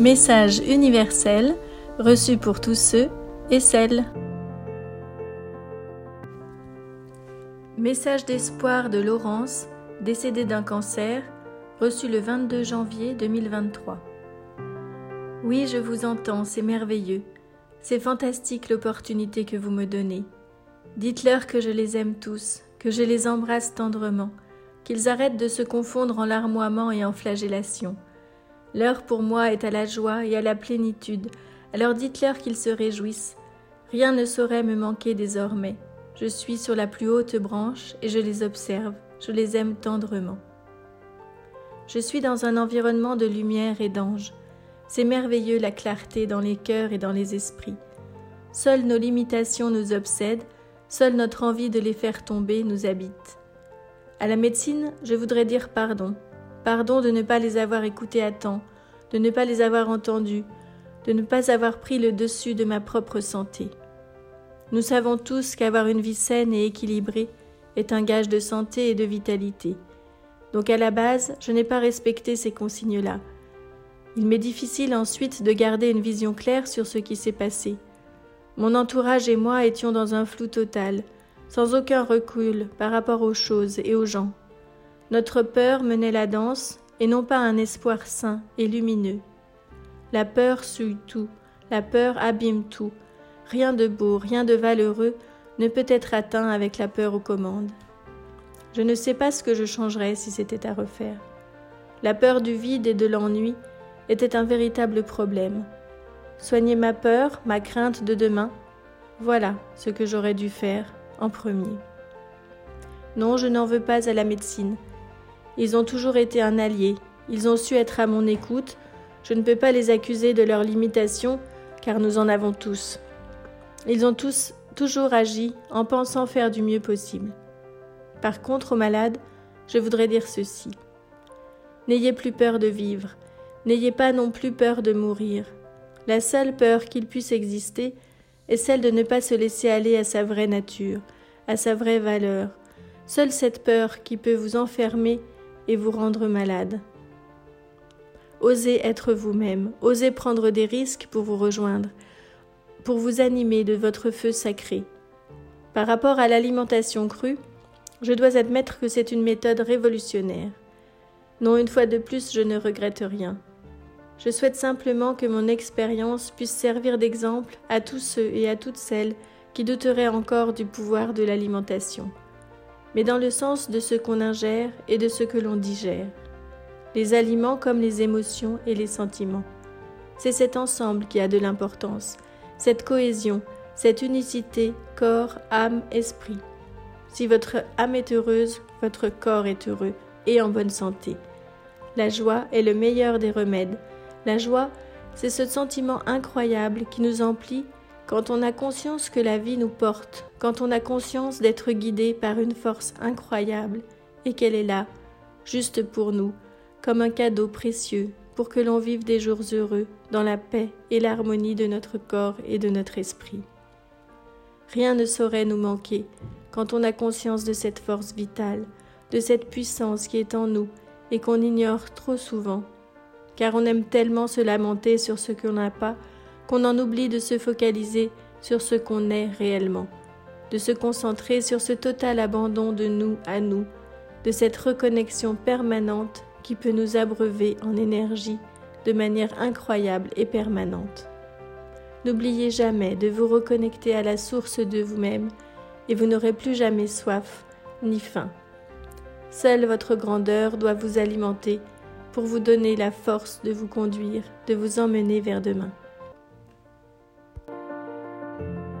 [0.00, 1.54] Message universel
[2.00, 3.10] reçu pour tous ceux
[3.48, 4.04] et celles.
[7.78, 9.68] Message d'espoir de Laurence,
[10.00, 11.22] décédée d'un cancer,
[11.80, 14.00] reçu le 22 janvier 2023.
[15.44, 17.22] Oui, je vous entends, c'est merveilleux.
[17.80, 20.24] C'est fantastique l'opportunité que vous me donnez.
[20.96, 24.30] Dites-leur que je les aime tous, que je les embrasse tendrement,
[24.82, 27.94] qu'ils arrêtent de se confondre en larmoiement et en flagellation
[28.74, 31.28] L'heure pour moi est à la joie et à la plénitude,
[31.72, 33.36] alors dites-leur qu'ils se réjouissent.
[33.92, 35.76] Rien ne saurait me manquer désormais.
[36.16, 40.38] Je suis sur la plus haute branche et je les observe, je les aime tendrement.
[41.86, 44.32] Je suis dans un environnement de lumière et d'anges.
[44.88, 47.76] C'est merveilleux la clarté dans les cœurs et dans les esprits.
[48.52, 50.44] Seules nos limitations nous obsèdent,
[50.88, 53.38] seule notre envie de les faire tomber nous habite.
[54.18, 56.14] À la médecine, je voudrais dire pardon,
[56.64, 58.62] Pardon de ne pas les avoir écoutés à temps,
[59.12, 60.44] de ne pas les avoir entendus,
[61.06, 63.68] de ne pas avoir pris le dessus de ma propre santé.
[64.72, 67.28] Nous savons tous qu'avoir une vie saine et équilibrée
[67.76, 69.76] est un gage de santé et de vitalité.
[70.52, 73.20] Donc à la base, je n'ai pas respecté ces consignes-là.
[74.16, 77.76] Il m'est difficile ensuite de garder une vision claire sur ce qui s'est passé.
[78.56, 81.02] Mon entourage et moi étions dans un flou total,
[81.48, 84.32] sans aucun recul par rapport aux choses et aux gens.
[85.10, 89.18] Notre peur menait la danse, et non pas un espoir sain et lumineux.
[90.12, 91.28] La peur suit tout,
[91.70, 92.92] la peur abîme tout.
[93.46, 95.14] Rien de beau, rien de valeureux
[95.58, 97.70] ne peut être atteint avec la peur aux commandes.
[98.74, 101.18] Je ne sais pas ce que je changerais si c'était à refaire.
[102.02, 103.54] La peur du vide et de l'ennui
[104.08, 105.64] était un véritable problème.
[106.38, 108.50] Soigner ma peur, ma crainte de demain,
[109.20, 111.76] voilà ce que j'aurais dû faire en premier.
[113.16, 114.76] Non, je n'en veux pas à la médecine.
[115.56, 116.96] Ils ont toujours été un allié,
[117.28, 118.76] ils ont su être à mon écoute,
[119.22, 121.40] je ne peux pas les accuser de leurs limitations,
[121.80, 122.98] car nous en avons tous.
[123.86, 127.32] Ils ont tous toujours agi en pensant faire du mieux possible.
[128.20, 129.18] Par contre, aux malades,
[129.68, 130.70] je voudrais dire ceci.
[131.88, 133.10] N'ayez plus peur de vivre,
[133.66, 135.46] n'ayez pas non plus peur de mourir.
[136.06, 137.94] La seule peur qu'il puisse exister
[138.48, 141.00] est celle de ne pas se laisser aller à sa vraie nature,
[141.46, 142.48] à sa vraie valeur.
[143.06, 145.20] Seule cette peur qui peut vous enfermer
[145.68, 146.80] et vous rendre malade.
[148.40, 151.88] Osez être vous-même, osez prendre des risques pour vous rejoindre,
[152.84, 154.84] pour vous animer de votre feu sacré.
[155.72, 157.38] Par rapport à l'alimentation crue,
[158.02, 160.50] je dois admettre que c'est une méthode révolutionnaire.
[161.40, 163.38] Non, une fois de plus, je ne regrette rien.
[164.18, 168.76] Je souhaite simplement que mon expérience puisse servir d'exemple à tous ceux et à toutes
[168.76, 169.14] celles
[169.54, 172.10] qui douteraient encore du pouvoir de l'alimentation
[172.94, 176.06] mais dans le sens de ce qu'on ingère et de ce que l'on digère.
[176.94, 179.42] Les aliments comme les émotions et les sentiments.
[180.18, 182.16] C'est cet ensemble qui a de l'importance,
[182.56, 183.42] cette cohésion,
[183.74, 186.38] cette unicité corps, âme, esprit.
[187.08, 189.92] Si votre âme est heureuse, votre corps est heureux
[190.26, 191.16] et en bonne santé.
[191.96, 193.78] La joie est le meilleur des remèdes.
[194.26, 194.70] La joie,
[195.14, 197.64] c'est ce sentiment incroyable qui nous emplit
[198.06, 202.12] quand on a conscience que la vie nous porte, quand on a conscience d'être guidé
[202.12, 203.80] par une force incroyable
[204.24, 204.86] et qu'elle est là,
[205.44, 206.32] juste pour nous,
[206.82, 211.00] comme un cadeau précieux pour que l'on vive des jours heureux dans la paix et
[211.00, 213.40] l'harmonie de notre corps et de notre esprit.
[214.68, 216.04] Rien ne saurait nous manquer
[216.50, 218.64] quand on a conscience de cette force vitale,
[219.10, 220.68] de cette puissance qui est en nous
[221.10, 222.64] et qu'on ignore trop souvent,
[223.36, 225.96] car on aime tellement se lamenter sur ce qu'on n'a pas
[226.46, 228.10] qu'on en oublie de se focaliser
[228.40, 229.86] sur ce qu'on est réellement,
[230.50, 233.64] de se concentrer sur ce total abandon de nous à nous,
[234.24, 238.38] de cette reconnexion permanente qui peut nous abreuver en énergie
[238.84, 241.08] de manière incroyable et permanente.
[242.04, 245.28] N'oubliez jamais de vous reconnecter à la source de vous-même
[245.88, 247.44] et vous n'aurez plus jamais soif
[247.82, 248.30] ni faim.
[249.30, 251.60] Seule votre grandeur doit vous alimenter
[252.12, 255.72] pour vous donner la force de vous conduire, de vous emmener vers demain.
[258.38, 258.73] thank you